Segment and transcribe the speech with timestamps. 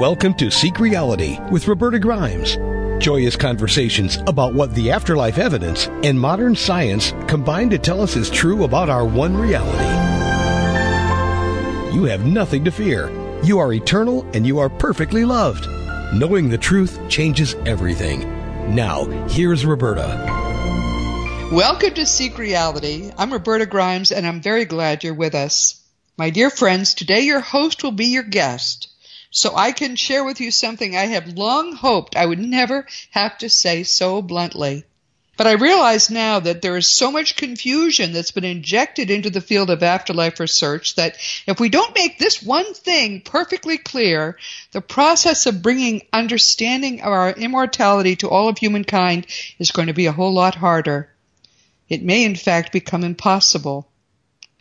[0.00, 2.56] Welcome to Seek Reality with Roberta Grimes.
[3.04, 8.30] Joyous conversations about what the afterlife evidence and modern science combine to tell us is
[8.30, 9.84] true about our one reality.
[11.94, 13.10] You have nothing to fear.
[13.44, 15.66] You are eternal and you are perfectly loved.
[16.14, 18.20] Knowing the truth changes everything.
[18.74, 20.24] Now, here's Roberta.
[21.52, 23.12] Welcome to Seek Reality.
[23.18, 25.78] I'm Roberta Grimes and I'm very glad you're with us.
[26.16, 28.89] My dear friends, today your host will be your guest
[29.30, 33.38] so I can share with you something I have long hoped I would never have
[33.38, 34.84] to say so bluntly.
[35.40, 39.40] But I realize now that there is so much confusion that's been injected into the
[39.40, 44.36] field of afterlife research that if we don't make this one thing perfectly clear,
[44.72, 49.26] the process of bringing understanding of our immortality to all of humankind
[49.58, 51.08] is going to be a whole lot harder.
[51.88, 53.88] It may in fact become impossible.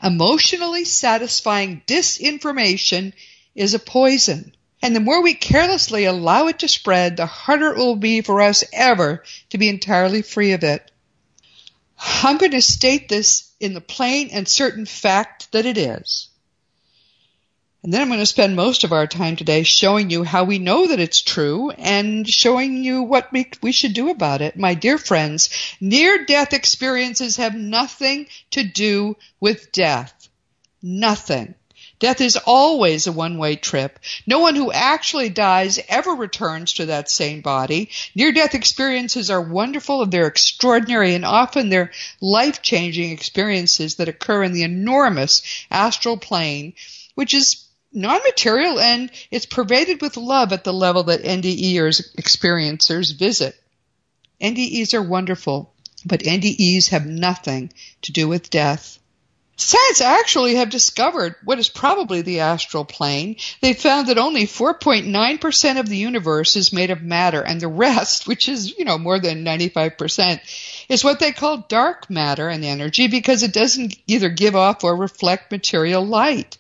[0.01, 3.11] Emotionally satisfying disinformation
[3.53, 4.53] is a poison.
[4.81, 8.41] And the more we carelessly allow it to spread, the harder it will be for
[8.41, 10.89] us ever to be entirely free of it.
[11.97, 16.29] I'm going to state this in the plain and certain fact that it is.
[17.83, 20.59] And then I'm going to spend most of our time today showing you how we
[20.59, 24.57] know that it's true and showing you what we, we should do about it.
[24.57, 25.49] My dear friends,
[25.79, 30.29] near death experiences have nothing to do with death.
[30.81, 31.55] Nothing.
[31.99, 33.99] Death is always a one-way trip.
[34.25, 37.89] No one who actually dies ever returns to that same body.
[38.15, 44.53] Near-death experiences are wonderful and they're extraordinary and often they're life-changing experiences that occur in
[44.53, 46.73] the enormous astral plane,
[47.15, 53.55] which is non-material and it's pervaded with love at the level that NDEers experiencers visit.
[54.41, 55.73] NDEs are wonderful,
[56.05, 58.98] but NDEs have nothing to do with death.
[59.61, 63.35] Science actually have discovered what is probably the astral plane.
[63.59, 68.25] They found that only 4.9% of the universe is made of matter and the rest,
[68.27, 70.39] which is, you know, more than 95%,
[70.87, 74.95] is what they call dark matter and energy because it doesn't either give off or
[74.95, 76.57] reflect material light.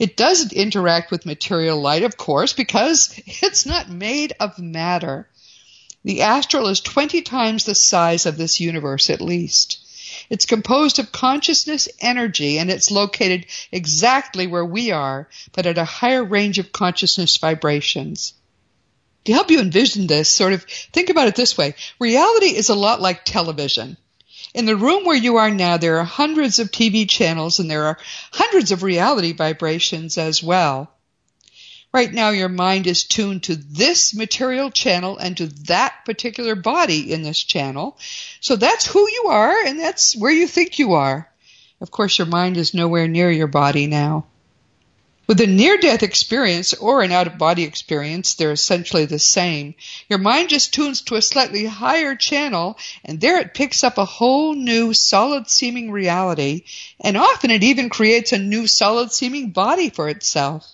[0.00, 5.28] It doesn't interact with material light, of course, because it's not made of matter.
[6.02, 9.84] The astral is 20 times the size of this universe at least.
[10.30, 15.84] It's composed of consciousness energy and it's located exactly where we are, but at a
[15.84, 18.34] higher range of consciousness vibrations.
[19.24, 21.74] To help you envision this, sort of think about it this way.
[21.98, 23.96] Reality is a lot like television.
[24.54, 27.84] In the room where you are now, there are hundreds of TV channels and there
[27.84, 27.98] are
[28.32, 30.90] hundreds of reality vibrations as well.
[31.90, 37.10] Right now, your mind is tuned to this material channel and to that particular body
[37.10, 37.96] in this channel.
[38.40, 41.30] So that's who you are and that's where you think you are.
[41.80, 44.26] Of course, your mind is nowhere near your body now.
[45.26, 49.74] With a near death experience or an out of body experience, they're essentially the same.
[50.10, 54.04] Your mind just tunes to a slightly higher channel and there it picks up a
[54.04, 56.64] whole new solid seeming reality
[57.00, 60.66] and often it even creates a new solid seeming body for itself.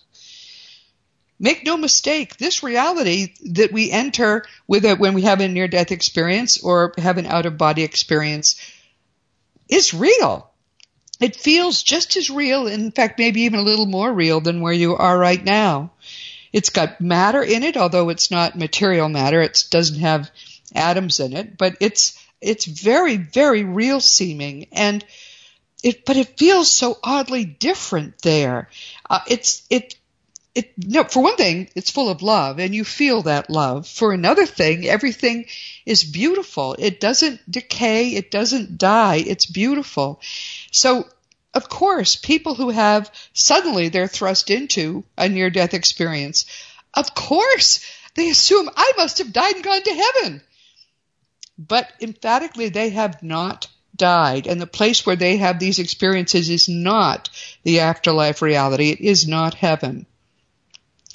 [1.39, 5.67] Make no mistake, this reality that we enter with it when we have a near
[5.67, 8.55] death experience or have an out of body experience
[9.67, 10.49] is real.
[11.19, 14.73] It feels just as real, in fact, maybe even a little more real than where
[14.73, 15.91] you are right now.
[16.53, 19.41] It's got matter in it, although it's not material matter.
[19.41, 20.31] It doesn't have
[20.73, 24.67] atoms in it, but it's, it's very, very real seeming.
[24.71, 25.03] And
[25.83, 28.69] it, but it feels so oddly different there.
[29.09, 29.95] Uh, it's, it
[30.55, 33.87] it no for one thing it's full of love and you feel that love.
[33.87, 35.45] For another thing everything
[35.85, 36.75] is beautiful.
[36.79, 38.15] It doesn't decay.
[38.15, 39.17] It doesn't die.
[39.17, 40.21] It's beautiful.
[40.71, 41.07] So
[41.53, 46.45] of course people who have suddenly they're thrust into a near death experience
[46.93, 47.85] of course
[48.15, 50.41] they assume i must have died and gone to heaven.
[51.57, 56.69] But emphatically they have not died and the place where they have these experiences is
[56.69, 57.29] not
[57.63, 58.89] the afterlife reality.
[58.91, 60.05] It is not heaven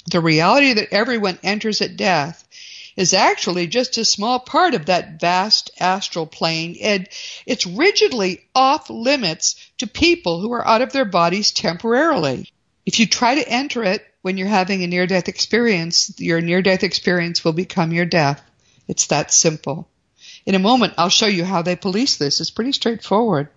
[0.09, 2.47] the reality that everyone enters at death
[2.95, 7.07] is actually just a small part of that vast astral plane and
[7.45, 12.49] it's rigidly off limits to people who are out of their bodies temporarily.
[12.85, 16.61] If you try to enter it when you're having a near death experience, your near
[16.61, 18.41] death experience will become your death.
[18.87, 19.87] It's that simple.
[20.45, 22.41] In a moment, I'll show you how they police this.
[22.41, 23.49] It's pretty straightforward.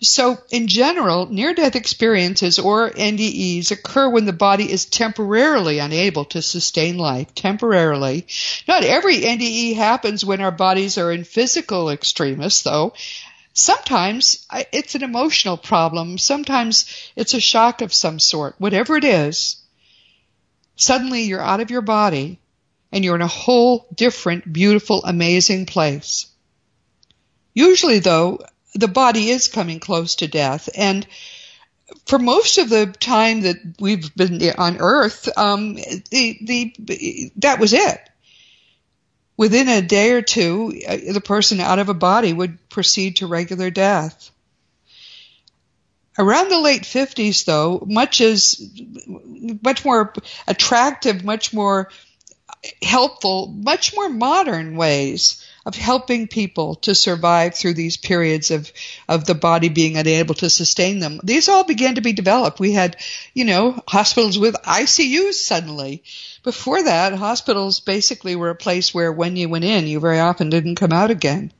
[0.00, 6.26] So, in general, near death experiences or NDEs occur when the body is temporarily unable
[6.26, 7.34] to sustain life.
[7.34, 8.26] Temporarily.
[8.68, 12.94] Not every NDE happens when our bodies are in physical extremis, though.
[13.54, 16.18] Sometimes it's an emotional problem.
[16.18, 18.54] Sometimes it's a shock of some sort.
[18.58, 19.56] Whatever it is,
[20.76, 22.38] Suddenly you're out of your body
[22.92, 26.26] and you're in a whole different, beautiful, amazing place.
[27.54, 28.40] Usually though,
[28.76, 31.06] the body is coming close to death and
[32.06, 37.72] for most of the time that we've been on Earth, um, the the that was
[37.72, 38.00] it.
[39.36, 43.26] Within a day or two, uh, the person out of a body would proceed to
[43.26, 44.30] regular death.
[46.18, 48.58] Around the late 50s, though, much as
[49.62, 50.14] much more
[50.48, 51.90] attractive, much more
[52.80, 58.72] helpful, much more modern ways of helping people to survive through these periods of,
[59.08, 61.18] of the body being unable to sustain them.
[61.24, 62.60] These all began to be developed.
[62.60, 62.96] We had,
[63.34, 66.04] you know, hospitals with ICUs suddenly.
[66.44, 70.50] Before that, hospitals basically were a place where when you went in, you very often
[70.50, 71.52] didn't come out again.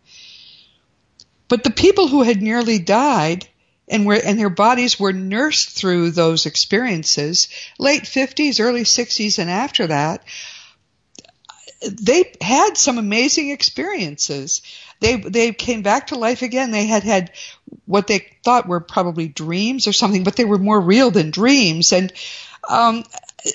[1.48, 3.48] But the people who had nearly died
[3.88, 7.48] and were, and their bodies were nursed through those experiences,
[7.78, 10.22] late 50s, early 60s, and after that,
[11.80, 14.62] they had some amazing experiences.
[15.00, 16.70] They they came back to life again.
[16.70, 17.32] They had had
[17.84, 21.92] what they thought were probably dreams or something, but they were more real than dreams.
[21.92, 22.12] And
[22.68, 23.04] um,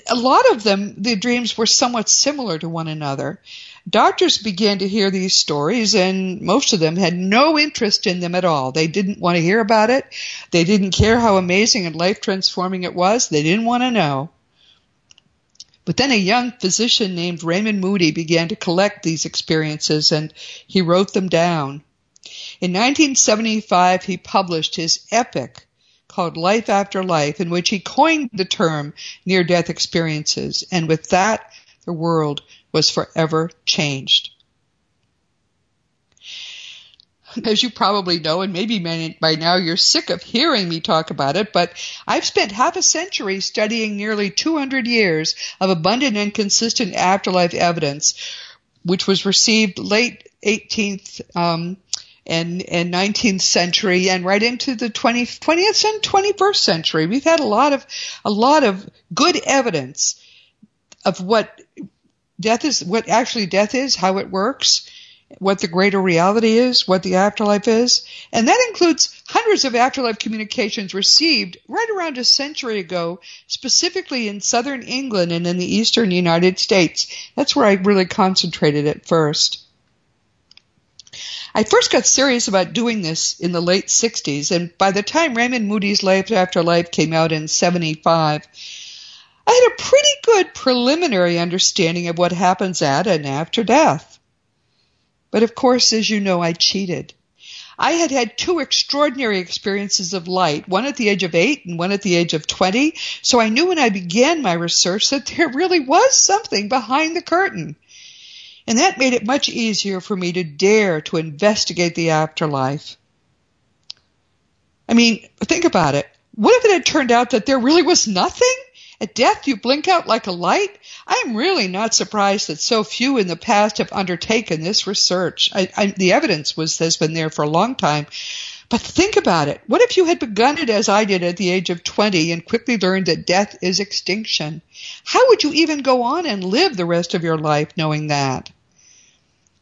[0.08, 3.40] a lot of them, the dreams were somewhat similar to one another.
[3.88, 8.34] Doctors began to hear these stories, and most of them had no interest in them
[8.34, 8.70] at all.
[8.70, 10.06] They didn't want to hear about it.
[10.52, 13.28] They didn't care how amazing and life transforming it was.
[13.28, 14.30] They didn't want to know.
[15.84, 20.32] But then a young physician named Raymond Moody began to collect these experiences and
[20.66, 21.82] he wrote them down.
[22.60, 25.66] In 1975, he published his epic
[26.06, 28.94] called Life After Life, in which he coined the term
[29.24, 30.62] near death experiences.
[30.70, 31.52] And with that,
[31.84, 34.30] the world was forever changed.
[37.44, 38.78] as you probably know, and maybe
[39.20, 41.72] by now you're sick of hearing me talk about it, but
[42.06, 48.14] I've spent half a century studying nearly 200 years of abundant and consistent afterlife evidence,
[48.84, 51.76] which was received late 18th um,
[52.26, 57.06] and, and 19th century and right into the 20, 20th and 21st century.
[57.06, 57.86] We've had a lot of
[58.24, 60.20] a lot of good evidence
[61.04, 61.60] of what
[62.38, 64.88] death is, what actually death is, how it works
[65.38, 68.04] what the greater reality is, what the afterlife is.
[68.32, 74.40] And that includes hundreds of afterlife communications received right around a century ago, specifically in
[74.40, 77.06] southern England and in the eastern United States.
[77.34, 79.62] That's where I really concentrated at first.
[81.54, 85.34] I first got serious about doing this in the late 60s, and by the time
[85.34, 88.48] Raymond Moody's Life After Life came out in 75,
[89.46, 94.18] I had a pretty good preliminary understanding of what happens at and after death.
[95.32, 97.14] But of course, as you know, I cheated.
[97.78, 101.78] I had had two extraordinary experiences of light, one at the age of eight and
[101.78, 102.94] one at the age of 20.
[103.22, 107.22] So I knew when I began my research that there really was something behind the
[107.22, 107.74] curtain.
[108.66, 112.96] And that made it much easier for me to dare to investigate the afterlife.
[114.88, 116.06] I mean, think about it.
[116.34, 118.54] What if it had turned out that there really was nothing?
[119.02, 120.78] At death, you blink out like a light?
[121.08, 125.50] I'm really not surprised that so few in the past have undertaken this research.
[125.52, 128.06] I, I, the evidence was has been there for a long time.
[128.68, 129.60] But think about it.
[129.66, 132.46] What if you had begun it as I did at the age of 20 and
[132.46, 134.62] quickly learned that death is extinction?
[135.04, 138.52] How would you even go on and live the rest of your life knowing that?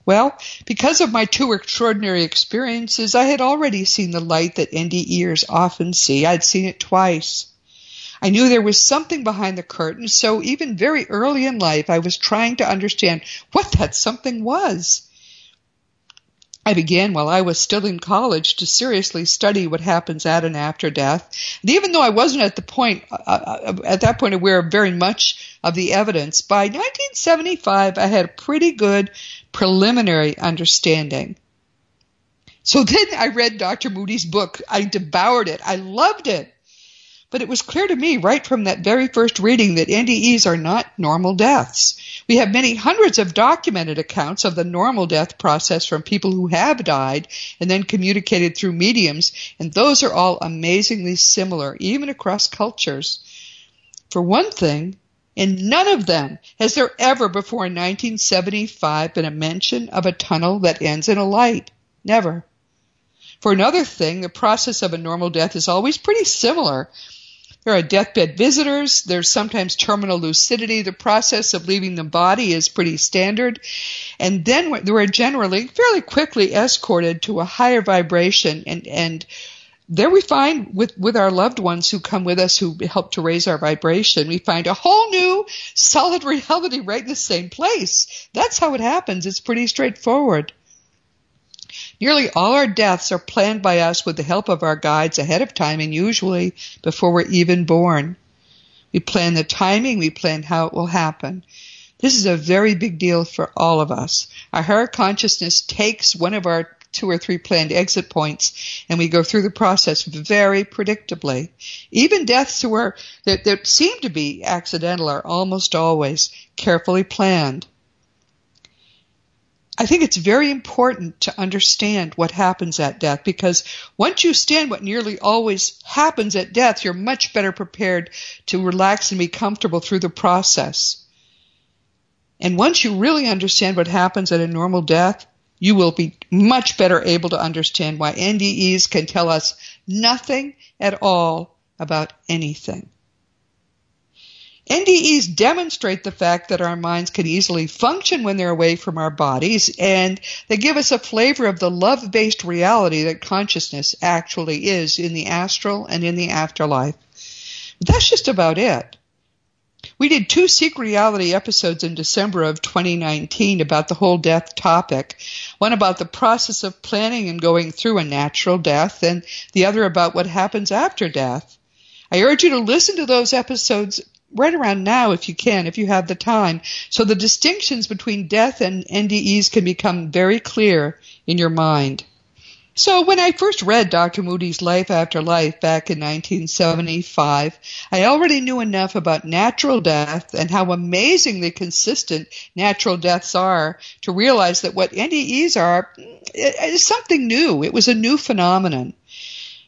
[0.04, 5.46] Well, because of my two extraordinary experiences, I had already seen the light that NDEers
[5.48, 6.26] often see.
[6.26, 7.46] I'd seen it twice.
[8.22, 12.00] I knew there was something behind the curtain, so even very early in life, I
[12.00, 13.22] was trying to understand
[13.52, 15.08] what that something was.
[16.64, 20.56] I began while I was still in college to seriously study what happens at and
[20.56, 21.34] after death.
[21.62, 24.70] And even though I wasn't at the point, uh, uh at that point aware of
[24.70, 29.10] very much of the evidence, by 1975 I had a pretty good
[29.52, 31.36] preliminary understanding.
[32.62, 33.88] So then I read Dr.
[33.88, 34.60] Moody's book.
[34.68, 35.60] I devoured it.
[35.64, 36.52] I loved it.
[37.30, 40.56] But it was clear to me right from that very first reading that NDEs are
[40.56, 41.94] not normal deaths.
[42.28, 46.48] We have many hundreds of documented accounts of the normal death process from people who
[46.48, 47.28] have died
[47.60, 53.20] and then communicated through mediums, and those are all amazingly similar, even across cultures.
[54.10, 54.96] For one thing,
[55.36, 60.58] in none of them has there ever before 1975 been a mention of a tunnel
[60.60, 61.70] that ends in a light.
[62.04, 62.44] Never.
[63.40, 66.90] For another thing, the process of a normal death is always pretty similar.
[67.64, 69.02] There are deathbed visitors.
[69.02, 70.82] There's sometimes terminal lucidity.
[70.82, 73.60] The process of leaving the body is pretty standard.
[74.18, 79.26] And then we're generally fairly quickly escorted to a higher vibration and, and
[79.92, 83.22] there we find with, with our loved ones who come with us who help to
[83.22, 88.28] raise our vibration, we find a whole new solid reality right in the same place.
[88.32, 89.26] That's how it happens.
[89.26, 90.52] It's pretty straightforward.
[92.00, 95.42] Nearly all our deaths are planned by us with the help of our guides ahead
[95.42, 98.16] of time and usually before we're even born.
[98.92, 101.44] We plan the timing, we plan how it will happen.
[101.98, 104.28] This is a very big deal for all of us.
[104.52, 109.08] Our higher consciousness takes one of our two or three planned exit points and we
[109.08, 111.50] go through the process very predictably.
[111.90, 117.66] Even deaths who are, that, that seem to be accidental are almost always carefully planned.
[119.80, 123.64] I think it's very important to understand what happens at death because
[123.96, 128.10] once you understand what nearly always happens at death, you're much better prepared
[128.48, 131.02] to relax and be comfortable through the process.
[132.38, 135.24] And once you really understand what happens at a normal death,
[135.58, 139.54] you will be much better able to understand why NDEs can tell us
[139.86, 142.90] nothing at all about anything.
[144.70, 149.10] NDEs demonstrate the fact that our minds can easily function when they're away from our
[149.10, 154.68] bodies, and they give us a flavor of the love based reality that consciousness actually
[154.68, 156.94] is in the astral and in the afterlife.
[157.80, 158.96] That's just about it.
[159.98, 165.20] We did two Seek Reality episodes in December of 2019 about the whole death topic.
[165.58, 169.84] One about the process of planning and going through a natural death, and the other
[169.84, 171.58] about what happens after death.
[172.12, 174.00] I urge you to listen to those episodes
[174.34, 178.28] right around now if you can, if you have the time, so the distinctions between
[178.28, 182.04] death and NDEs can become very clear in your mind.
[182.74, 184.22] So when I first read Dr.
[184.22, 187.58] Moody's Life After Life back in 1975,
[187.90, 194.12] I already knew enough about natural death and how amazingly consistent natural deaths are to
[194.12, 195.90] realize that what NDEs are
[196.32, 197.64] is something new.
[197.64, 198.94] It was a new phenomenon.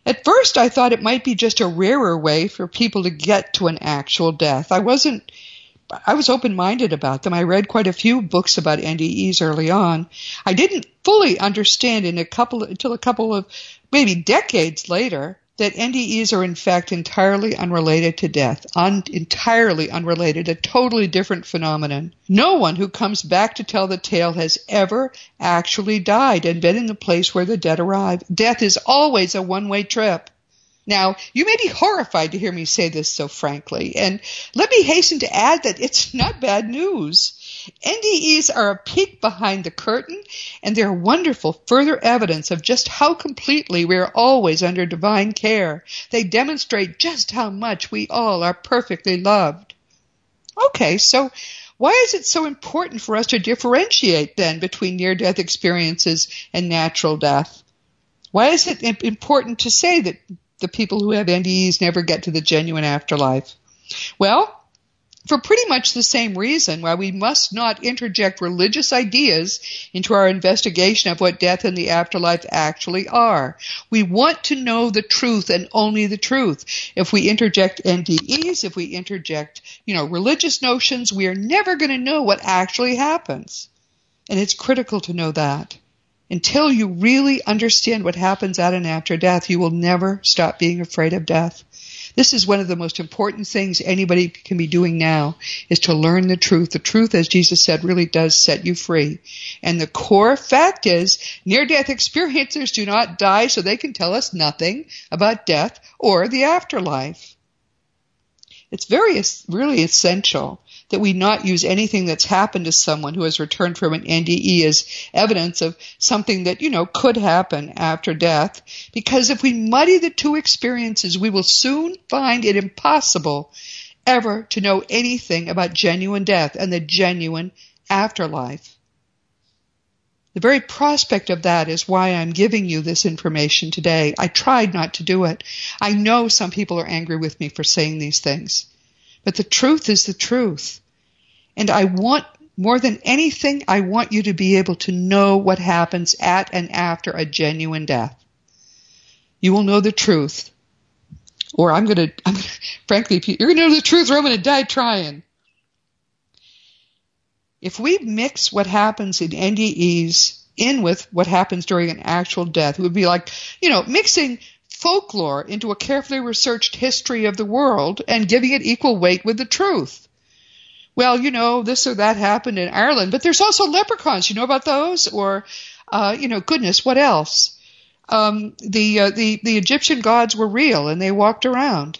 [0.04, 3.54] At first, I thought it might be just a rarer way for people to get
[3.54, 4.72] to an actual death.
[4.72, 5.30] I wasn't
[6.06, 7.34] I was open minded about them.
[7.34, 10.08] I read quite a few books about NDEs early on.
[10.46, 13.46] I didn't fully understand in a couple until a couple of
[13.90, 20.48] maybe decades later that NDEs are in fact entirely unrelated to death, un- entirely unrelated,
[20.48, 22.14] a totally different phenomenon.
[22.28, 26.76] No one who comes back to tell the tale has ever actually died and been
[26.76, 28.22] in the place where the dead arrive.
[28.32, 30.30] Death is always a one-way trip.
[30.86, 34.20] Now, you may be horrified to hear me say this so frankly, and
[34.54, 37.34] let me hasten to add that it's not bad news.
[37.84, 40.22] NDEs are a peek behind the curtain,
[40.62, 45.84] and they're wonderful further evidence of just how completely we are always under divine care.
[46.10, 49.74] They demonstrate just how much we all are perfectly loved.
[50.68, 51.30] Okay, so
[51.78, 56.68] why is it so important for us to differentiate then between near death experiences and
[56.68, 57.62] natural death?
[58.30, 60.18] Why is it important to say that
[60.60, 63.54] the people who have NDEs never get to the genuine afterlife?
[64.18, 64.61] Well,
[65.26, 69.60] for pretty much the same reason why we must not interject religious ideas
[69.92, 73.56] into our investigation of what death and the afterlife actually are.
[73.90, 76.64] We want to know the truth and only the truth.
[76.96, 81.90] If we interject NDEs, if we interject, you know, religious notions, we are never going
[81.90, 83.68] to know what actually happens.
[84.28, 85.78] And it's critical to know that.
[86.30, 90.80] Until you really understand what happens at and after death, you will never stop being
[90.80, 91.62] afraid of death.
[92.14, 95.36] This is one of the most important things anybody can be doing now
[95.68, 96.70] is to learn the truth.
[96.70, 99.18] The truth, as Jesus said, really does set you free.
[99.62, 104.14] And the core fact is near death experiencers do not die so they can tell
[104.14, 107.31] us nothing about death or the afterlife.
[108.72, 113.38] It's very, really essential that we not use anything that's happened to someone who has
[113.38, 118.62] returned from an NDE as evidence of something that, you know, could happen after death.
[118.94, 123.52] Because if we muddy the two experiences, we will soon find it impossible
[124.06, 127.52] ever to know anything about genuine death and the genuine
[127.90, 128.76] afterlife.
[130.34, 134.14] The very prospect of that is why I'm giving you this information today.
[134.18, 135.44] I tried not to do it.
[135.80, 138.66] I know some people are angry with me for saying these things.
[139.24, 140.80] But the truth is the truth.
[141.56, 142.24] And I want,
[142.56, 146.72] more than anything, I want you to be able to know what happens at and
[146.72, 148.18] after a genuine death.
[149.40, 150.50] You will know the truth.
[151.52, 152.32] Or I'm going to,
[152.88, 155.24] frankly, you're going to know the truth or I'm going to die trying.
[157.62, 162.78] If we mix what happens in NDEs in with what happens during an actual death,
[162.78, 163.30] it would be like,
[163.62, 164.38] you know, mixing
[164.68, 169.38] folklore into a carefully researched history of the world and giving it equal weight with
[169.38, 170.06] the truth.
[170.94, 174.28] Well, you know, this or that happened in Ireland, but there's also leprechauns.
[174.28, 175.08] You know about those?
[175.08, 175.46] Or,
[175.90, 177.58] uh, you know, goodness, what else?
[178.08, 181.98] um, the, uh, the the Egyptian gods were real and they walked around.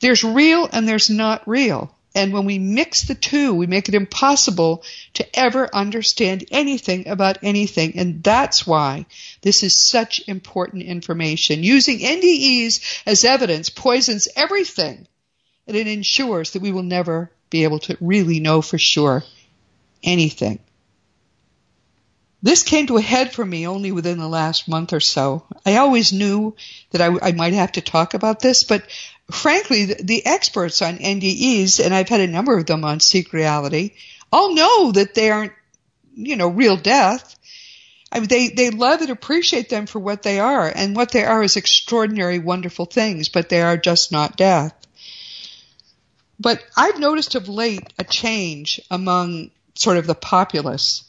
[0.00, 1.94] There's real and there's not real.
[2.14, 7.38] And when we mix the two, we make it impossible to ever understand anything about
[7.42, 7.96] anything.
[7.96, 9.06] And that's why
[9.40, 11.62] this is such important information.
[11.62, 15.06] Using NDEs as evidence poisons everything.
[15.66, 19.22] And it ensures that we will never be able to really know for sure
[20.02, 20.58] anything.
[22.42, 25.44] This came to a head for me only within the last month or so.
[25.64, 26.56] I always knew
[26.90, 28.82] that I, I might have to talk about this, but
[29.32, 33.92] frankly, the, experts on NDEs, and I've had a number of them on Seek Reality,
[34.32, 35.52] all know that they aren't,
[36.14, 37.36] you know, real death.
[38.10, 41.24] I mean, they, they love and appreciate them for what they are, and what they
[41.24, 44.74] are is extraordinary, wonderful things, but they are just not death.
[46.38, 51.04] But I've noticed of late a change among sort of the populace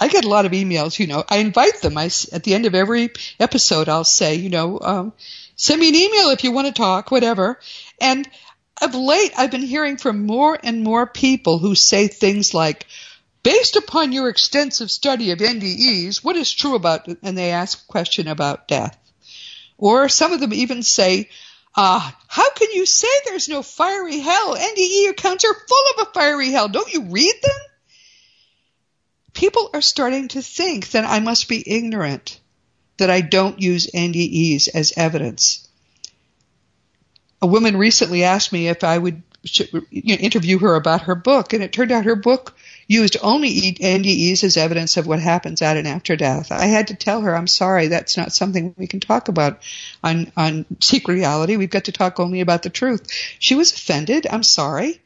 [0.00, 1.98] I get a lot of emails, you know, I invite them.
[1.98, 3.10] I, at the end of every
[3.40, 5.12] episode, I'll say, you know, um,
[5.58, 7.60] send me an email if you want to talk, whatever.
[8.00, 8.26] And
[8.80, 12.86] of late, I've been hearing from more and more people who say things like,
[13.42, 17.92] based upon your extensive study of NDEs, what is true about, and they ask a
[17.92, 18.98] question about death.
[19.76, 21.28] Or some of them even say,
[21.74, 24.56] uh, how can you say there's no fiery hell?
[24.56, 26.68] NDE accounts are full of a fiery hell.
[26.68, 27.58] Don't you read them?
[29.38, 32.37] people are starting to think that I must be ignorant,
[32.98, 35.66] that I don't use NDEs as evidence.
[37.40, 39.22] A woman recently asked me if I would
[39.92, 42.56] interview her about her book, and it turned out her book
[42.88, 46.50] used only NDEs as evidence of what happens at and after death.
[46.50, 49.60] I had to tell her, I'm sorry, that's not something we can talk about
[50.02, 51.56] on, on Seek Reality.
[51.56, 53.10] We've got to talk only about the truth.
[53.38, 54.26] She was offended.
[54.28, 55.00] I'm sorry.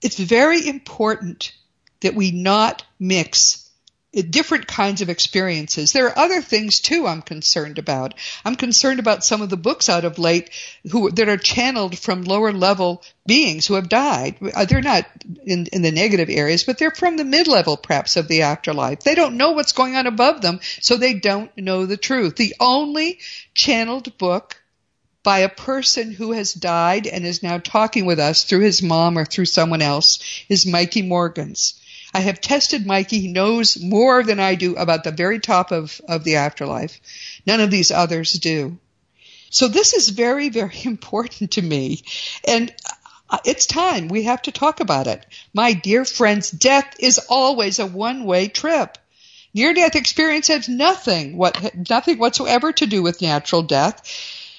[0.00, 1.52] It's very important
[2.00, 3.67] that we not mix
[4.12, 5.92] different kinds of experiences.
[5.92, 8.14] There are other things too I'm concerned about.
[8.44, 10.50] I'm concerned about some of the books out of late
[10.90, 14.36] who that are channeled from lower level beings who have died.
[14.54, 15.04] Uh, they're not
[15.44, 19.00] in, in the negative areas, but they're from the mid level perhaps of the afterlife.
[19.00, 22.36] They don't know what's going on above them, so they don't know the truth.
[22.36, 23.18] The only
[23.54, 24.60] channeled book
[25.22, 29.18] by a person who has died and is now talking with us through his mom
[29.18, 30.18] or through someone else
[30.48, 31.78] is Mikey Morgan's.
[32.12, 33.20] I have tested Mikey.
[33.20, 37.00] He knows more than I do about the very top of, of the afterlife.
[37.46, 38.78] None of these others do.
[39.50, 42.02] So this is very, very important to me.
[42.46, 42.74] And
[43.30, 44.08] uh, it's time.
[44.08, 45.24] We have to talk about it.
[45.52, 48.96] My dear friends, death is always a one-way trip.
[49.54, 54.02] Near-death experience has nothing, what, nothing whatsoever to do with natural death.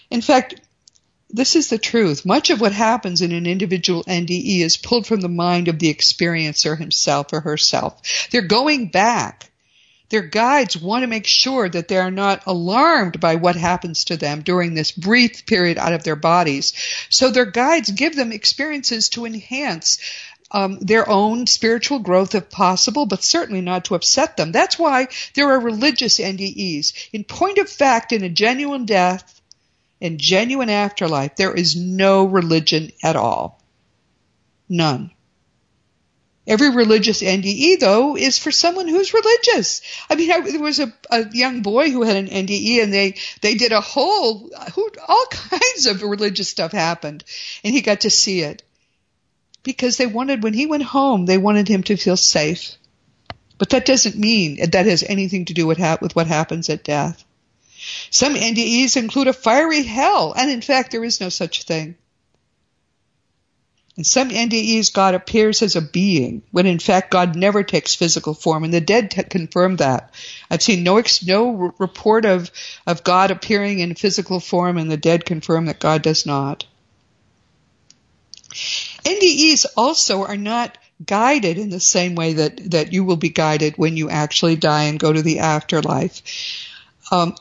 [0.09, 0.59] In fact,
[1.29, 2.25] this is the truth.
[2.25, 5.93] Much of what happens in an individual NDE is pulled from the mind of the
[5.93, 8.29] experiencer himself or herself.
[8.31, 9.51] They're going back.
[10.09, 14.17] Their guides want to make sure that they are not alarmed by what happens to
[14.17, 16.73] them during this brief period out of their bodies.
[17.09, 19.99] So their guides give them experiences to enhance
[20.51, 24.51] um, their own spiritual growth if possible, but certainly not to upset them.
[24.51, 27.09] That's why there are religious NDEs.
[27.13, 29.38] In point of fact, in a genuine death,
[29.99, 33.61] in genuine afterlife, there is no religion at all.
[34.67, 35.11] None.
[36.47, 39.81] Every religious NDE, though, is for someone who's religious.
[40.09, 43.15] I mean, I, there was a, a, young boy who had an NDE, and they
[43.41, 47.23] they did a whole who, all kinds of religious stuff happened,
[47.63, 48.63] and he got to see it
[49.63, 52.75] because they wanted when he went home, they wanted him to feel safe.
[53.59, 56.83] But that doesn't mean that has anything to do with, ha- with what happens at
[56.83, 57.23] death.
[58.09, 61.95] Some NDEs include a fiery hell, and in fact, there is no such thing.
[63.99, 68.33] In some NDEs, God appears as a being, when in fact God never takes physical
[68.33, 70.13] form, and the dead t- confirm that.
[70.49, 72.49] I've seen no ex- no r- report of
[72.87, 76.65] of God appearing in physical form, and the dead confirm that God does not.
[79.03, 83.77] NDEs also are not guided in the same way that that you will be guided
[83.77, 86.21] when you actually die and go to the afterlife.
[87.11, 87.35] Um,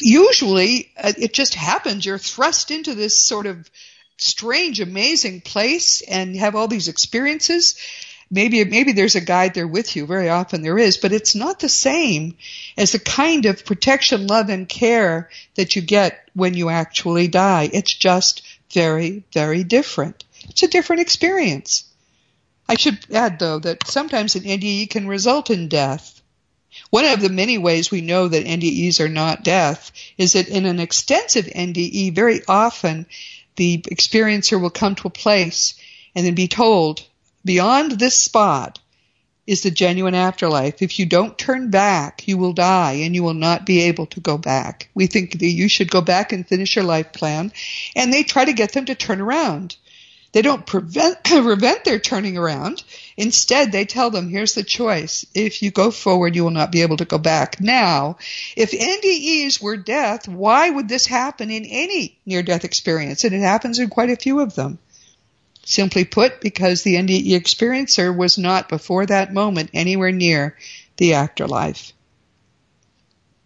[0.00, 2.04] usually, uh, it just happens.
[2.04, 3.70] You're thrust into this sort of
[4.16, 7.76] strange, amazing place and have all these experiences.
[8.30, 10.06] Maybe, maybe there's a guide there with you.
[10.06, 12.36] Very often there is, but it's not the same
[12.76, 17.68] as the kind of protection, love, and care that you get when you actually die.
[17.72, 18.42] It's just
[18.72, 20.24] very, very different.
[20.48, 21.84] It's a different experience.
[22.68, 26.13] I should add, though, that sometimes an NDE can result in death.
[26.94, 30.64] One of the many ways we know that NDEs are not death is that in
[30.64, 33.06] an extensive NDE, very often
[33.56, 35.74] the experiencer will come to a place
[36.14, 37.02] and then be told,
[37.44, 38.78] beyond this spot,
[39.44, 40.82] is the genuine afterlife.
[40.82, 44.20] If you don't turn back, you will die and you will not be able to
[44.20, 44.88] go back.
[44.94, 47.52] We think that you should go back and finish your life plan,
[47.96, 49.74] and they try to get them to turn around.
[50.34, 52.82] They don't prevent, prevent their turning around.
[53.16, 55.24] Instead, they tell them, here's the choice.
[55.32, 57.60] If you go forward, you will not be able to go back.
[57.60, 58.18] Now,
[58.56, 63.22] if NDEs were death, why would this happen in any near death experience?
[63.22, 64.80] And it happens in quite a few of them.
[65.64, 70.58] Simply put, because the NDE experiencer was not before that moment anywhere near
[70.96, 71.92] the afterlife.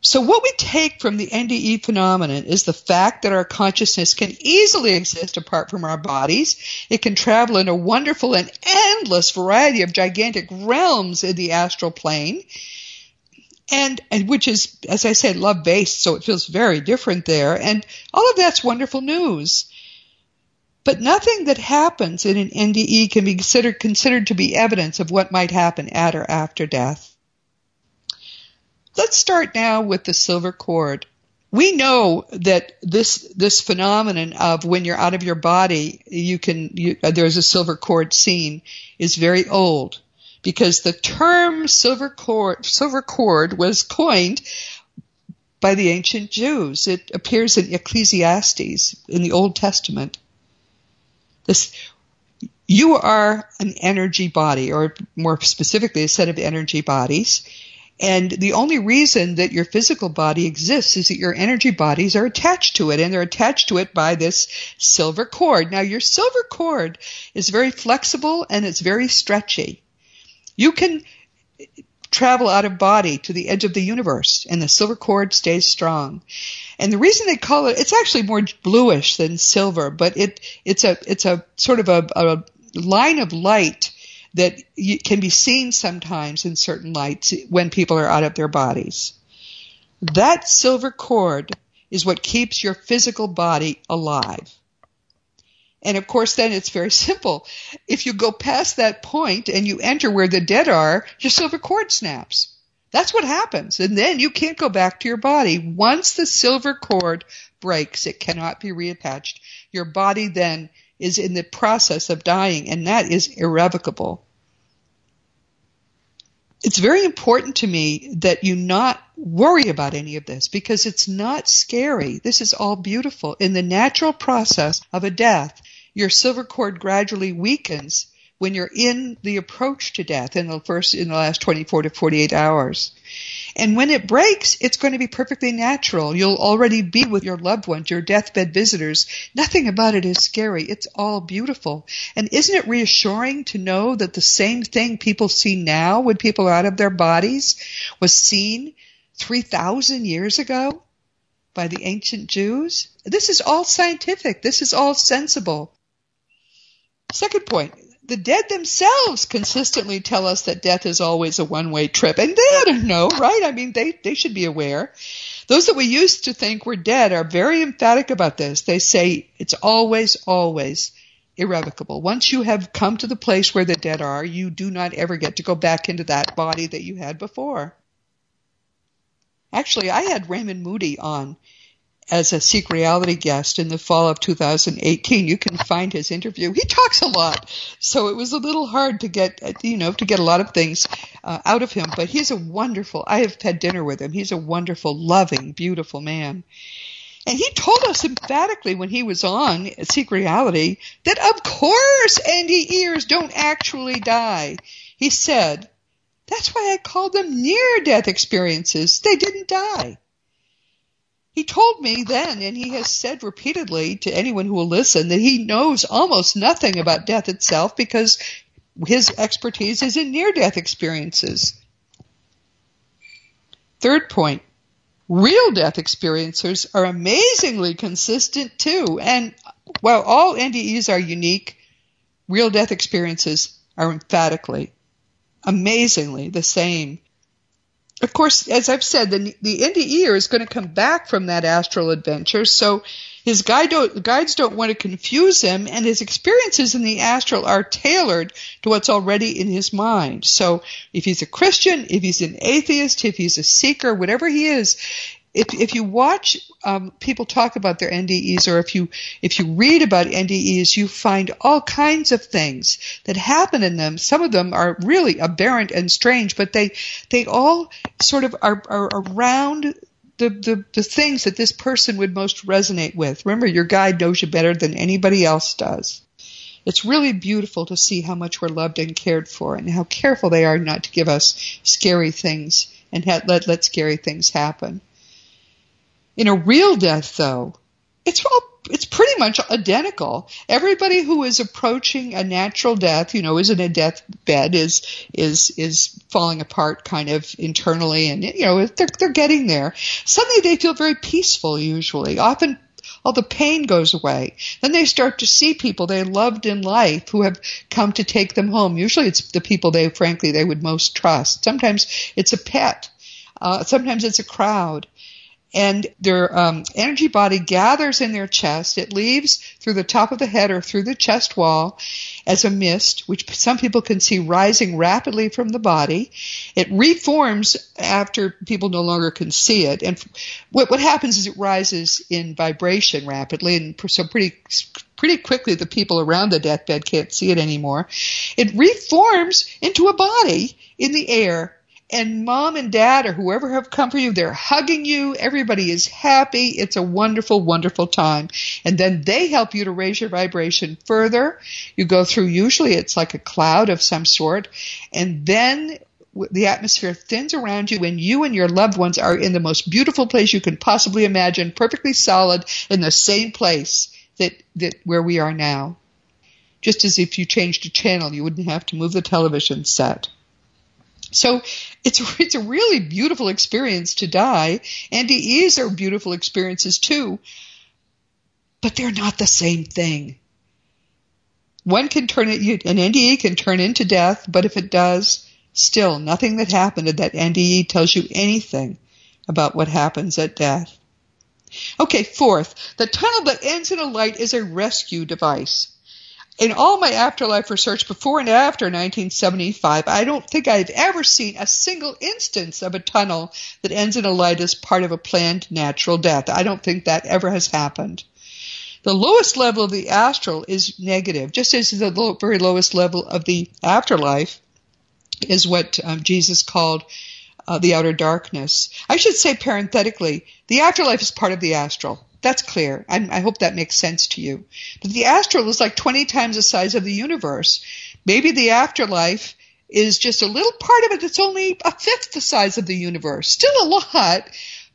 [0.00, 4.36] So what we take from the NDE phenomenon is the fact that our consciousness can
[4.38, 6.56] easily exist apart from our bodies.
[6.88, 11.90] It can travel in a wonderful and endless variety of gigantic realms in the astral
[11.90, 12.44] plane.
[13.72, 17.60] And, and which is, as I said, love based, so it feels very different there.
[17.60, 17.84] And
[18.14, 19.70] all of that's wonderful news.
[20.84, 25.10] But nothing that happens in an NDE can be considered, considered to be evidence of
[25.10, 27.16] what might happen at or after death.
[29.08, 31.06] Let's start now with the silver cord.
[31.50, 36.72] We know that this this phenomenon of when you're out of your body, you can
[36.74, 38.60] you, uh, there's a silver cord seen
[38.98, 39.98] is very old
[40.42, 44.42] because the term silver cord silver cord was coined
[45.58, 46.86] by the ancient Jews.
[46.86, 50.18] It appears in Ecclesiastes in the Old Testament.
[51.46, 51.72] This
[52.66, 57.42] you are an energy body, or more specifically, a set of energy bodies.
[58.00, 62.26] And the only reason that your physical body exists is that your energy bodies are
[62.26, 64.46] attached to it, and they're attached to it by this
[64.78, 65.72] silver cord.
[65.72, 66.98] Now, your silver cord
[67.34, 69.82] is very flexible and it's very stretchy.
[70.56, 71.02] You can
[72.10, 75.66] travel out of body to the edge of the universe, and the silver cord stays
[75.66, 76.22] strong.
[76.78, 80.84] And the reason they call it, it's actually more bluish than silver, but it, it's
[80.84, 83.87] a, it's a sort of a, a line of light
[84.38, 84.62] that
[85.04, 89.12] can be seen sometimes in certain lights when people are out of their bodies.
[90.00, 91.52] That silver cord
[91.90, 94.52] is what keeps your physical body alive.
[95.82, 97.46] And of course, then it's very simple.
[97.86, 101.58] If you go past that point and you enter where the dead are, your silver
[101.58, 102.54] cord snaps.
[102.90, 103.80] That's what happens.
[103.80, 105.58] And then you can't go back to your body.
[105.58, 107.24] Once the silver cord
[107.60, 109.40] breaks, it cannot be reattached.
[109.72, 114.24] Your body then is in the process of dying, and that is irrevocable.
[116.62, 121.06] It's very important to me that you not worry about any of this because it's
[121.06, 122.18] not scary.
[122.18, 123.36] This is all beautiful.
[123.38, 125.60] In the natural process of a death,
[125.94, 128.06] your silver cord gradually weakens
[128.38, 131.90] when you're in the approach to death in the first in the last 24 to
[131.90, 132.92] 48 hours.
[133.56, 136.14] And when it breaks, it's going to be perfectly natural.
[136.14, 139.06] You'll already be with your loved ones, your deathbed visitors.
[139.34, 140.64] Nothing about it is scary.
[140.64, 141.86] It's all beautiful.
[142.14, 146.46] And isn't it reassuring to know that the same thing people see now when people
[146.46, 147.56] are out of their bodies
[148.00, 148.74] was seen
[149.16, 150.82] 3,000 years ago
[151.54, 152.88] by the ancient Jews?
[153.04, 154.42] This is all scientific.
[154.42, 155.72] This is all sensible.
[157.12, 157.74] Second point,
[158.08, 162.18] the dead themselves consistently tell us that death is always a one-way trip.
[162.18, 163.42] And they ought to know, right?
[163.44, 164.92] I mean, they, they should be aware.
[165.46, 168.62] Those that we used to think were dead are very emphatic about this.
[168.62, 170.92] They say it's always, always
[171.36, 172.00] irrevocable.
[172.00, 175.16] Once you have come to the place where the dead are, you do not ever
[175.16, 177.76] get to go back into that body that you had before.
[179.52, 181.36] Actually, I had Raymond Moody on
[182.10, 185.28] as a Seek Reality guest in the fall of 2018.
[185.28, 186.52] You can find his interview.
[186.52, 190.04] He talks a lot, so it was a little hard to get, you know, to
[190.04, 190.86] get a lot of things
[191.22, 191.86] uh, out of him.
[191.94, 193.04] But he's a wonderful.
[193.06, 194.12] I have had dinner with him.
[194.12, 196.44] He's a wonderful, loving, beautiful man.
[197.26, 203.06] And he told us emphatically when he was on Seek Reality that of course NDEers
[203.06, 204.56] don't actually die.
[204.96, 205.68] He said,
[206.26, 209.00] that's why I called them near death experiences.
[209.00, 209.98] They didn't die.
[211.38, 215.20] He told me then, and he has said repeatedly to anyone who will listen, that
[215.20, 218.18] he knows almost nothing about death itself because
[218.84, 221.54] his expertise is in near death experiences.
[223.78, 224.42] Third point
[225.08, 228.98] real death experiencers are amazingly consistent too.
[229.00, 229.32] And
[229.80, 231.56] while all NDEs are unique,
[232.26, 234.72] real death experiences are emphatically,
[235.44, 236.98] amazingly the same
[238.00, 241.44] of course, as I've said, the, the NDEer is going to come back from that
[241.44, 242.82] astral adventure, so
[243.24, 247.44] his guide don't, guides don't want to confuse him, and his experiences in the astral
[247.44, 248.32] are tailored
[248.62, 250.24] to what's already in his mind.
[250.24, 254.46] So if he's a Christian, if he's an atheist, if he's a seeker, whatever he
[254.46, 254.78] is,
[255.38, 258.88] if if you watch um, people talk about their NDEs, or if you
[259.22, 263.98] if you read about NDEs, you find all kinds of things that happen in them.
[263.98, 266.72] Some of them are really aberrant and strange, but they
[267.10, 267.70] they all
[268.02, 269.74] sort of are, are around
[270.16, 273.24] the, the, the things that this person would most resonate with.
[273.24, 276.02] Remember, your guide knows you better than anybody else does.
[276.66, 280.30] It's really beautiful to see how much we're loved and cared for and how careful
[280.30, 284.80] they are not to give us scary things and let, let scary things happen.
[286.18, 287.54] In a real death, though,
[288.04, 290.28] it's all it's pretty much identical.
[290.48, 294.82] Everybody who is approaching a natural death, you know, is in a death bed, is
[295.14, 299.74] is is falling apart kind of internally, and you know they're they're getting there.
[300.04, 301.56] Suddenly they feel very peaceful.
[301.56, 302.58] Usually, often
[303.04, 304.34] all the pain goes away.
[304.60, 308.34] Then they start to see people they loved in life who have come to take
[308.34, 308.76] them home.
[308.76, 311.44] Usually, it's the people they frankly they would most trust.
[311.44, 312.90] Sometimes it's a pet.
[313.40, 314.88] Uh, sometimes it's a crowd
[315.54, 318.76] and their um, energy body gathers in their chest.
[318.76, 321.78] It leaves through the top of the head or through the chest wall
[322.26, 326.10] as a mist, which some people can see rising rapidly from the body.
[326.54, 329.82] It reforms after people no longer can see it.
[329.82, 330.02] And
[330.52, 334.34] what, what happens is it rises in vibration rapidly, and so pretty
[334.96, 337.88] pretty quickly the people around the deathbed can't see it anymore.
[338.36, 341.57] It reforms into a body in the air
[341.90, 345.14] and mom and dad or whoever have come for you, they're hugging you.
[345.14, 346.48] Everybody is happy.
[346.48, 348.28] It's a wonderful, wonderful time.
[348.64, 351.38] And then they help you to raise your vibration further.
[351.76, 354.48] You go through, usually it's like a cloud of some sort.
[354.92, 355.78] And then
[356.30, 359.70] the atmosphere thins around you and you and your loved ones are in the most
[359.70, 365.02] beautiful place you can possibly imagine, perfectly solid in the same place that, that where
[365.02, 365.78] we are now.
[366.60, 370.08] Just as if you changed a channel, you wouldn't have to move the television set.
[371.10, 371.42] So
[371.84, 374.60] it's it's a really beautiful experience to die.
[374.92, 377.18] NDEs are beautiful experiences too,
[378.60, 380.18] but they're not the same thing.
[381.64, 385.98] One can turn it, an NDE can turn into death, but if it does, still
[385.98, 388.78] nothing that happened at that NDE tells you anything
[389.26, 390.78] about what happens at death.
[391.78, 395.68] Okay, fourth, the tunnel that ends in a light is a rescue device
[396.38, 401.36] in all my afterlife research before and after 1975, I don't think I've ever seen
[401.36, 404.98] a single instance of a tunnel that ends in a light as part of a
[404.98, 406.30] planned natural death.
[406.30, 408.04] I don't think that ever has happened.
[408.84, 413.04] The lowest level of the astral is negative, just as the low, very lowest level
[413.06, 414.40] of the afterlife
[415.26, 416.84] is what um, Jesus called
[417.48, 418.70] uh, the outer darkness.
[418.88, 422.06] I should say parenthetically, the afterlife is part of the astral.
[422.20, 422.84] That's clear.
[422.88, 424.44] I, I, hope that makes sense to you.
[424.82, 427.64] But the astral is like 20 times the size of the universe.
[428.04, 429.36] Maybe the afterlife
[429.68, 432.74] is just a little part of it that's only a fifth the size of the
[432.74, 433.28] universe.
[433.28, 434.28] Still a lot,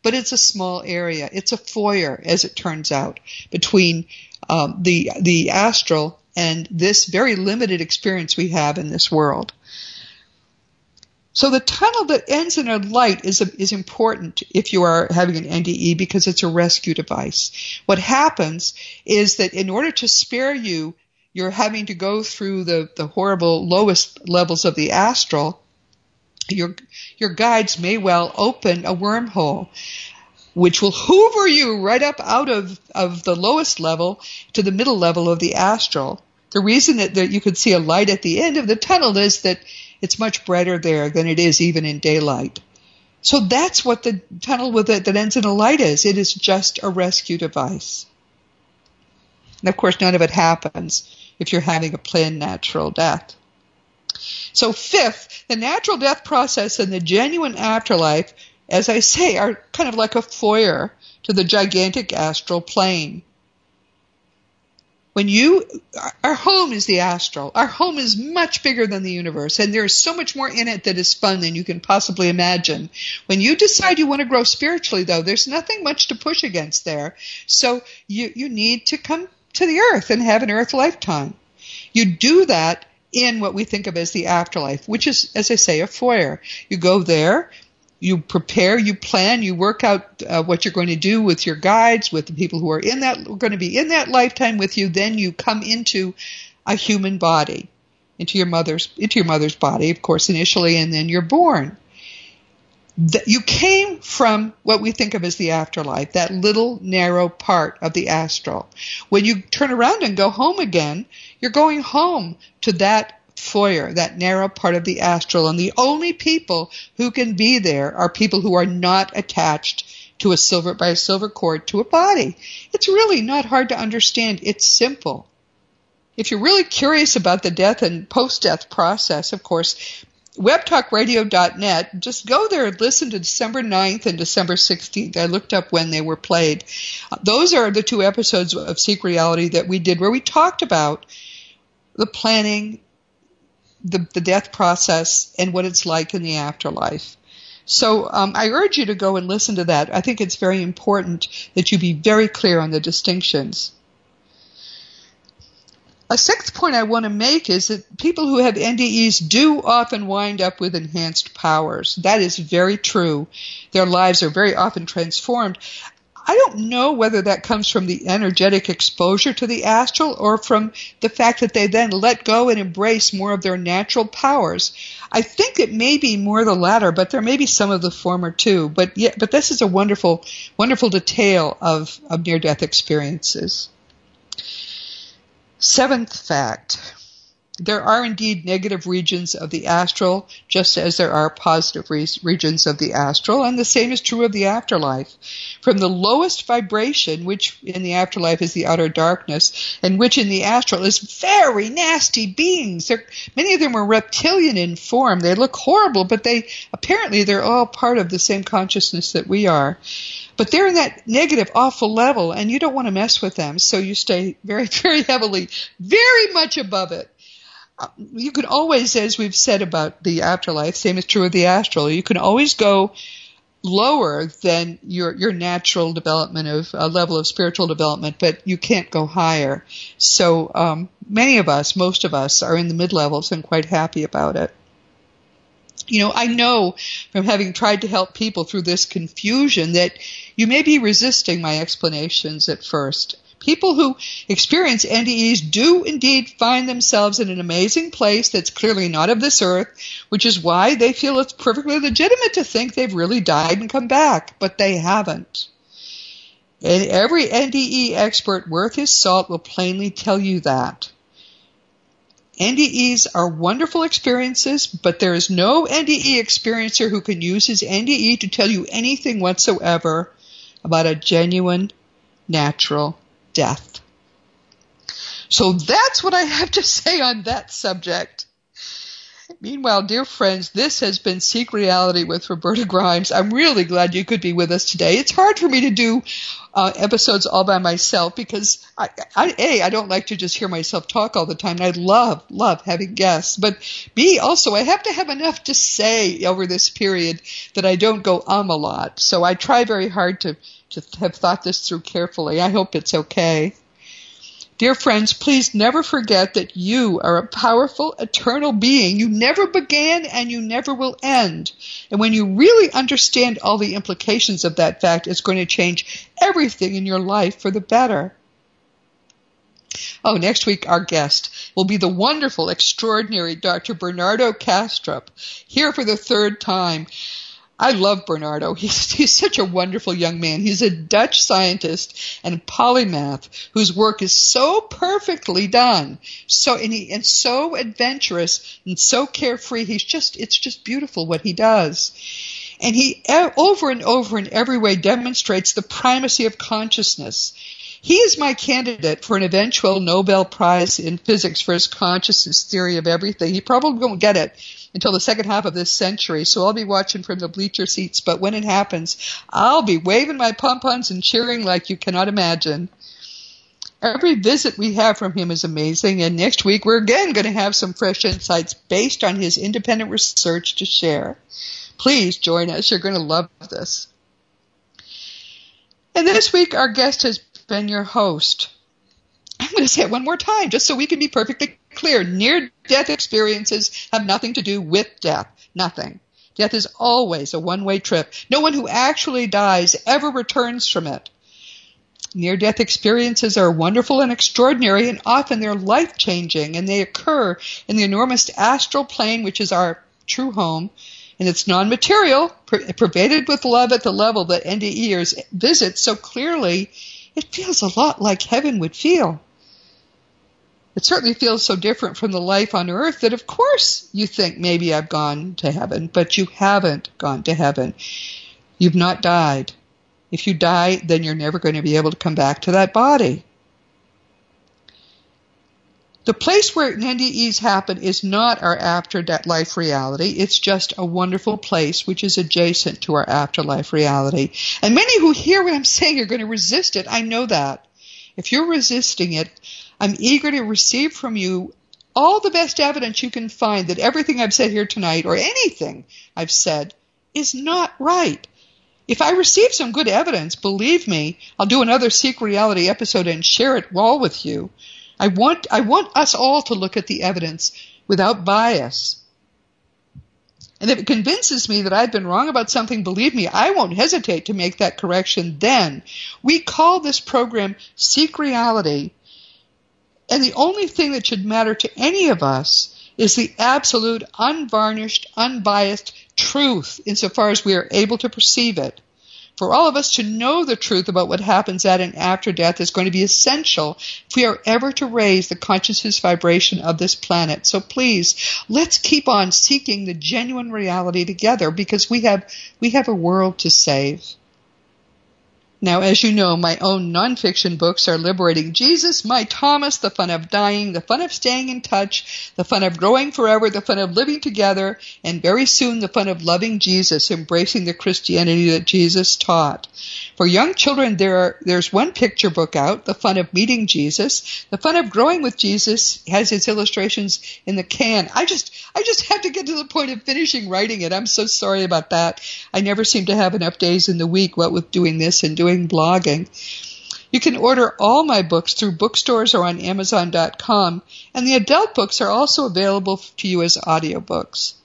[0.03, 1.29] but it's a small area.
[1.31, 3.19] It's a foyer, as it turns out,
[3.51, 4.05] between
[4.49, 9.53] um, the the astral and this very limited experience we have in this world.
[11.33, 15.07] So the tunnel that ends in a light is, a, is important if you are
[15.11, 17.81] having an NDE because it's a rescue device.
[17.87, 20.93] What happens is that in order to spare you,
[21.33, 25.59] you're having to go through the, the horrible lowest levels of the astral.
[26.49, 26.75] Your,
[27.17, 29.69] your guides may well open a wormhole
[30.53, 34.21] which will hoover you right up out of, of the lowest level
[34.53, 36.21] to the middle level of the astral.
[36.51, 39.17] The reason that, that you could see a light at the end of the tunnel
[39.17, 39.59] is that
[40.03, 42.59] it's much brighter there than it is even in daylight.
[43.21, 46.05] So that's what the tunnel with it that ends in a light is.
[46.05, 48.05] It is just a rescue device.
[49.61, 53.33] And of course, none of it happens if you're having a planned natural death.
[54.51, 58.33] So fifth, the natural death process and the genuine afterlife,
[58.67, 60.91] as I say, are kind of like a foyer
[61.23, 63.23] to the gigantic astral plane.
[65.13, 65.63] When you,
[66.23, 67.51] our home is the astral.
[67.53, 70.85] Our home is much bigger than the universe, and there's so much more in it
[70.85, 72.89] that is fun than you can possibly imagine.
[73.27, 76.83] When you decide you want to grow spiritually, though, there's nothing much to push against
[76.83, 77.15] there.
[77.45, 81.35] So you, you need to come to the earth and have an earth lifetime.
[81.93, 85.55] You do that in what we think of as the afterlife, which is, as I
[85.55, 86.41] say, a foyer.
[86.67, 87.51] You go there,
[88.03, 91.55] you prepare, you plan, you work out uh, what you're going to do with your
[91.55, 94.77] guides, with the people who are in that going to be in that lifetime with
[94.77, 94.89] you.
[94.89, 96.13] Then you come into
[96.67, 97.69] a human body,
[98.19, 101.77] into your mother's into your mother's body, of course, initially, and then you're born.
[103.25, 107.93] You came from what we think of as the afterlife, that little narrow part of
[107.93, 108.67] the astral.
[109.07, 111.05] When you turn around and go home again,
[111.39, 115.47] you're going home to that foyer, that narrow part of the astral.
[115.47, 120.31] And the only people who can be there are people who are not attached to
[120.31, 122.37] a silver by a silver cord to a body.
[122.71, 124.39] It's really not hard to understand.
[124.43, 125.27] It's simple.
[126.15, 129.75] If you're really curious about the death and post-death process, of course,
[130.37, 135.17] webtalkradio.net, just go there and listen to December 9th and December 16th.
[135.17, 136.63] I looked up when they were played.
[137.11, 140.61] Uh, those are the two episodes of Seek Reality that we did where we talked
[140.61, 141.05] about
[141.95, 142.79] the planning,
[143.83, 147.17] the, the death process, and what it's like in the afterlife.
[147.65, 149.93] So um, I urge you to go and listen to that.
[149.93, 153.71] I think it's very important that you be very clear on the distinctions.
[156.09, 160.05] A sixth point I want to make is that people who have NDEs do often
[160.05, 161.95] wind up with enhanced powers.
[161.95, 163.25] That is very true.
[163.71, 165.57] Their lives are very often transformed.
[166.25, 170.71] I don't know whether that comes from the energetic exposure to the astral or from
[171.01, 174.71] the fact that they then let go and embrace more of their natural powers.
[175.11, 177.91] I think it may be more the latter, but there may be some of the
[177.91, 178.69] former too.
[178.69, 180.23] But yeah, but this is a wonderful,
[180.55, 183.69] wonderful detail of, of near death experiences.
[185.59, 186.77] Seventh fact.
[187.59, 192.65] There are indeed negative regions of the astral, just as there are positive re- regions
[192.65, 195.13] of the astral, and the same is true of the afterlife.
[195.61, 200.29] From the lowest vibration, which in the afterlife is the outer darkness, and which in
[200.29, 202.87] the astral is very nasty beings.
[202.87, 205.19] They're, many of them are reptilian in form.
[205.19, 209.45] They look horrible, but they apparently they're all part of the same consciousness that we
[209.45, 209.77] are.
[210.37, 213.59] But they're in that negative, awful level, and you don't want to mess with them,
[213.59, 217.07] so you stay very, very heavily, very much above it
[217.97, 221.89] you can always, as we've said about the afterlife, same is true of the astral.
[221.89, 222.93] You can always go
[223.63, 228.91] lower than your your natural development of a level of spiritual development, but you can't
[228.91, 229.65] go higher.
[229.97, 233.65] So um, many of us, most of us, are in the mid levels and quite
[233.65, 234.53] happy about it.
[235.87, 236.75] You know, I know
[237.11, 239.97] from having tried to help people through this confusion that
[240.35, 243.17] you may be resisting my explanations at first.
[243.43, 243.97] People who
[244.29, 249.41] experience NDEs do indeed find themselves in an amazing place that's clearly not of this
[249.41, 249.67] earth,
[250.07, 253.89] which is why they feel it's perfectly legitimate to think they've really died and come
[253.89, 255.49] back, but they haven't.
[256.61, 260.89] And every NDE expert worth his salt will plainly tell you that.
[262.39, 268.21] NDEs are wonderful experiences, but there is no NDE experiencer who can use his NDE
[268.21, 270.09] to tell you anything whatsoever
[270.63, 271.71] about a genuine,
[272.29, 272.97] natural
[273.33, 273.81] death.
[275.29, 278.25] So that's what I have to say on that subject.
[279.41, 283.11] Meanwhile, dear friends, this has been Seek Reality with Roberta Grimes.
[283.11, 284.97] I'm really glad you could be with us today.
[284.97, 286.03] It's hard for me to do
[286.53, 290.47] uh, episodes all by myself because I, I, a, I don't like to just hear
[290.47, 291.57] myself talk all the time.
[291.59, 293.57] I love, love having guests, but
[293.95, 297.21] B, also I have to have enough to say over this period
[297.55, 298.99] that I don't go um a lot.
[298.99, 300.37] So I try very hard to
[300.71, 302.41] to have thought this through carefully.
[302.41, 303.53] I hope it's okay.
[304.63, 308.97] Dear friends, please never forget that you are a powerful, eternal being.
[308.97, 311.51] You never began and you never will end.
[311.91, 316.09] And when you really understand all the implications of that fact, it's going to change
[316.21, 318.13] everything in your life for the better.
[320.05, 323.73] Oh, next week our guest will be the wonderful, extraordinary Dr.
[323.73, 325.07] Bernardo Kastrup,
[325.45, 326.87] here for the third time.
[327.59, 328.53] I love Bernardo.
[328.53, 330.41] He's, he's such a wonderful young man.
[330.41, 336.91] He's a Dutch scientist and polymath whose work is so perfectly done, so and, he,
[336.91, 339.65] and so adventurous and so carefree.
[339.65, 341.91] He's just it's just beautiful what he does.
[342.59, 343.03] And he
[343.37, 347.33] over and over in every way demonstrates the primacy of consciousness.
[347.83, 352.77] He is my candidate for an eventual Nobel Prize in physics for his consciousness theory
[352.77, 353.33] of everything.
[353.33, 354.33] He probably won't get it
[354.73, 356.23] until the second half of this century.
[356.23, 357.99] So I'll be watching from the bleacher seats.
[357.99, 358.95] But when it happens,
[359.29, 362.69] I'll be waving my pom-poms and cheering like you cannot imagine.
[363.81, 367.31] Every visit we have from him is amazing, and next week we're again going to
[367.31, 371.17] have some fresh insights based on his independent research to share.
[371.77, 372.71] Please join us.
[372.71, 373.87] You're going to love this.
[375.95, 378.49] And this week our guest has been your host.
[379.39, 382.03] I'm going to say it one more time just so we can be perfectly clear.
[382.03, 385.27] Near death experiences have nothing to do with death.
[385.53, 385.99] Nothing.
[386.35, 388.13] Death is always a one way trip.
[388.29, 391.09] No one who actually dies ever returns from it.
[392.15, 397.37] Near death experiences are wonderful and extraordinary, and often they're life changing, and they occur
[397.67, 400.69] in the enormous astral plane, which is our true home,
[401.19, 406.71] and it's non material, pervaded with love at the level that NDEers visit so clearly,
[407.15, 409.21] it feels a lot like heaven would feel.
[410.75, 414.39] It certainly feels so different from the life on earth that of course you think
[414.39, 417.75] maybe I've gone to heaven, but you haven't gone to heaven.
[418.57, 419.53] You've not died.
[420.11, 422.73] If you die, then you're never going to be able to come back to that
[422.73, 423.23] body.
[426.05, 430.09] The place where NDEs happen is not our afterlife reality.
[430.09, 434.31] It's just a wonderful place which is adjacent to our afterlife reality.
[434.61, 436.87] And many who hear what I'm saying are going to resist it.
[436.89, 437.65] I know that.
[438.17, 439.29] If you're resisting it,
[439.79, 441.53] I'm eager to receive from you
[441.95, 445.85] all the best evidence you can find that everything I've said here tonight or anything
[446.17, 446.73] I've said
[447.13, 448.27] is not right.
[448.87, 453.23] If I receive some good evidence, believe me, I'll do another Seek Reality episode and
[453.23, 454.49] share it all with you.
[455.03, 457.51] I want, I want us all to look at the evidence
[457.89, 459.01] without bias.
[460.61, 463.75] And if it convinces me that I've been wrong about something, believe me, I won't
[463.75, 465.83] hesitate to make that correction then.
[466.21, 468.91] We call this program Seek Reality.
[470.09, 475.11] And the only thing that should matter to any of us is the absolute, unvarnished,
[475.17, 478.79] unbiased truth insofar as we are able to perceive it.
[479.35, 482.61] For all of us to know the truth about what happens at and after death
[482.61, 483.77] is going to be essential
[484.07, 487.47] if we are ever to raise the consciousness vibration of this planet.
[487.47, 488.15] So please,
[488.47, 493.39] let's keep on seeking the genuine reality together because we have, we have a world
[493.39, 494.05] to save.
[495.63, 500.09] Now, as you know, my own nonfiction books are Liberating Jesus, My Thomas, The Fun
[500.09, 503.77] of Dying, The Fun of Staying in Touch, The Fun of Growing Forever, The Fun
[503.77, 508.65] of Living Together, and very soon The Fun of Loving Jesus, Embracing the Christianity that
[508.65, 509.69] Jesus taught.
[510.17, 514.45] For young children, there are, there's one picture book out, The Fun of Meeting Jesus.
[514.49, 518.09] The Fun of Growing with Jesus has its illustrations in the can.
[518.13, 520.91] I just, I just had to get to the point of finishing writing it.
[520.91, 522.19] I'm so sorry about that.
[522.53, 525.37] I never seem to have enough days in the week, what with doing this and
[525.53, 526.27] doing blogging.
[527.11, 530.81] You can order all my books through bookstores or on Amazon.com,
[531.13, 534.55] and the adult books are also available to you as audiobooks.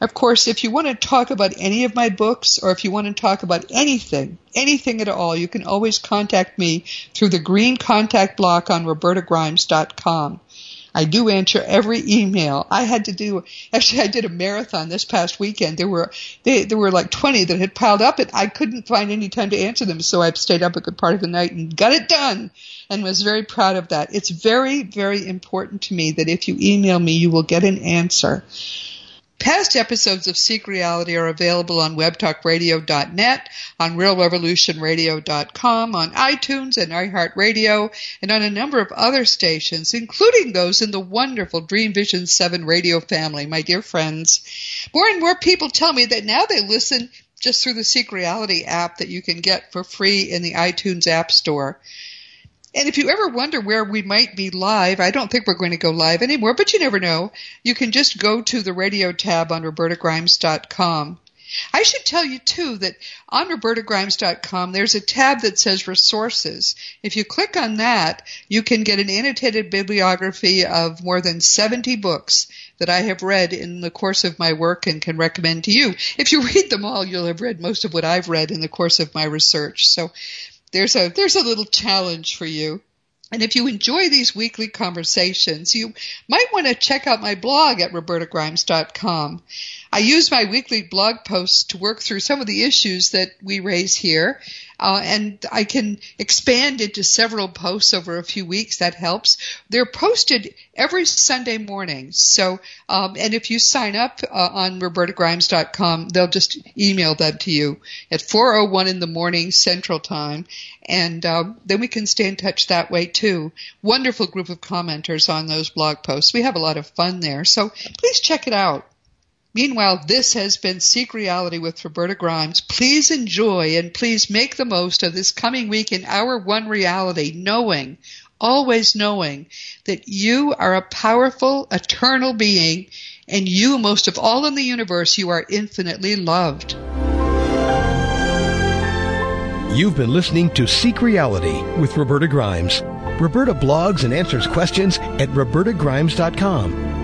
[0.00, 2.90] Of course, if you want to talk about any of my books or if you
[2.90, 7.38] want to talk about anything, anything at all, you can always contact me through the
[7.38, 10.40] green contact block on robertagrimes.com.
[10.94, 12.66] I do answer every email.
[12.70, 15.76] I had to do, actually I did a marathon this past weekend.
[15.76, 16.12] There were,
[16.44, 19.50] they, there were like 20 that had piled up and I couldn't find any time
[19.50, 20.00] to answer them.
[20.00, 22.50] So I stayed up a good part of the night and got it done
[22.88, 24.14] and was very proud of that.
[24.14, 27.78] It's very, very important to me that if you email me, you will get an
[27.78, 28.44] answer.
[29.38, 37.92] Past episodes of Seek Reality are available on webtalkradio.net, on realrevolutionradio.com, on iTunes and iHeartRadio,
[38.22, 42.64] and on a number of other stations, including those in the wonderful Dream Vision 7
[42.64, 44.88] radio family, my dear friends.
[44.94, 47.10] More and more people tell me that now they listen
[47.40, 51.06] just through the Seek Reality app that you can get for free in the iTunes
[51.06, 51.78] App Store.
[52.74, 55.70] And if you ever wonder where we might be live, I don't think we're going
[55.70, 57.30] to go live anymore, but you never know.
[57.62, 61.18] You can just go to the radio tab on robertagrimes.com.
[61.72, 62.96] I should tell you too that
[63.28, 66.74] on robertagrimes.com there's a tab that says resources.
[67.02, 71.96] If you click on that, you can get an annotated bibliography of more than 70
[71.96, 72.48] books
[72.78, 75.94] that I have read in the course of my work and can recommend to you.
[76.18, 78.68] If you read them all, you'll have read most of what I've read in the
[78.68, 79.86] course of my research.
[79.86, 80.10] So
[80.74, 82.82] there's a there's a little challenge for you.
[83.32, 85.94] And if you enjoy these weekly conversations, you
[86.28, 89.42] might want to check out my blog at robertagrimes.com.
[89.92, 93.60] I use my weekly blog posts to work through some of the issues that we
[93.60, 94.40] raise here,
[94.78, 98.78] uh, and I can expand into several posts over a few weeks.
[98.78, 99.38] That helps.
[99.70, 102.12] They're posted every Sunday morning.
[102.12, 102.58] So,
[102.88, 107.80] um, and if you sign up uh, on robertagrimes.com, they'll just email them to you
[108.10, 110.46] at 4:01 in the morning Central Time,
[110.86, 113.52] and um, then we can stay in touch that way too.
[113.82, 116.34] Wonderful group of commenters on those blog posts.
[116.34, 117.44] We have a lot of fun there.
[117.44, 118.86] So please check it out.
[119.54, 122.60] Meanwhile, this has been Seek Reality with Roberta Grimes.
[122.60, 127.32] Please enjoy and please make the most of this coming week in our one reality,
[127.34, 127.98] knowing,
[128.40, 129.46] always knowing
[129.84, 132.88] that you are a powerful, eternal being
[133.28, 136.72] and you, most of all in the universe, you are infinitely loved.
[139.74, 142.82] You've been listening to Seek Reality with Roberta Grimes.
[143.20, 147.03] Roberta blogs and answers questions at robertagrimes.com.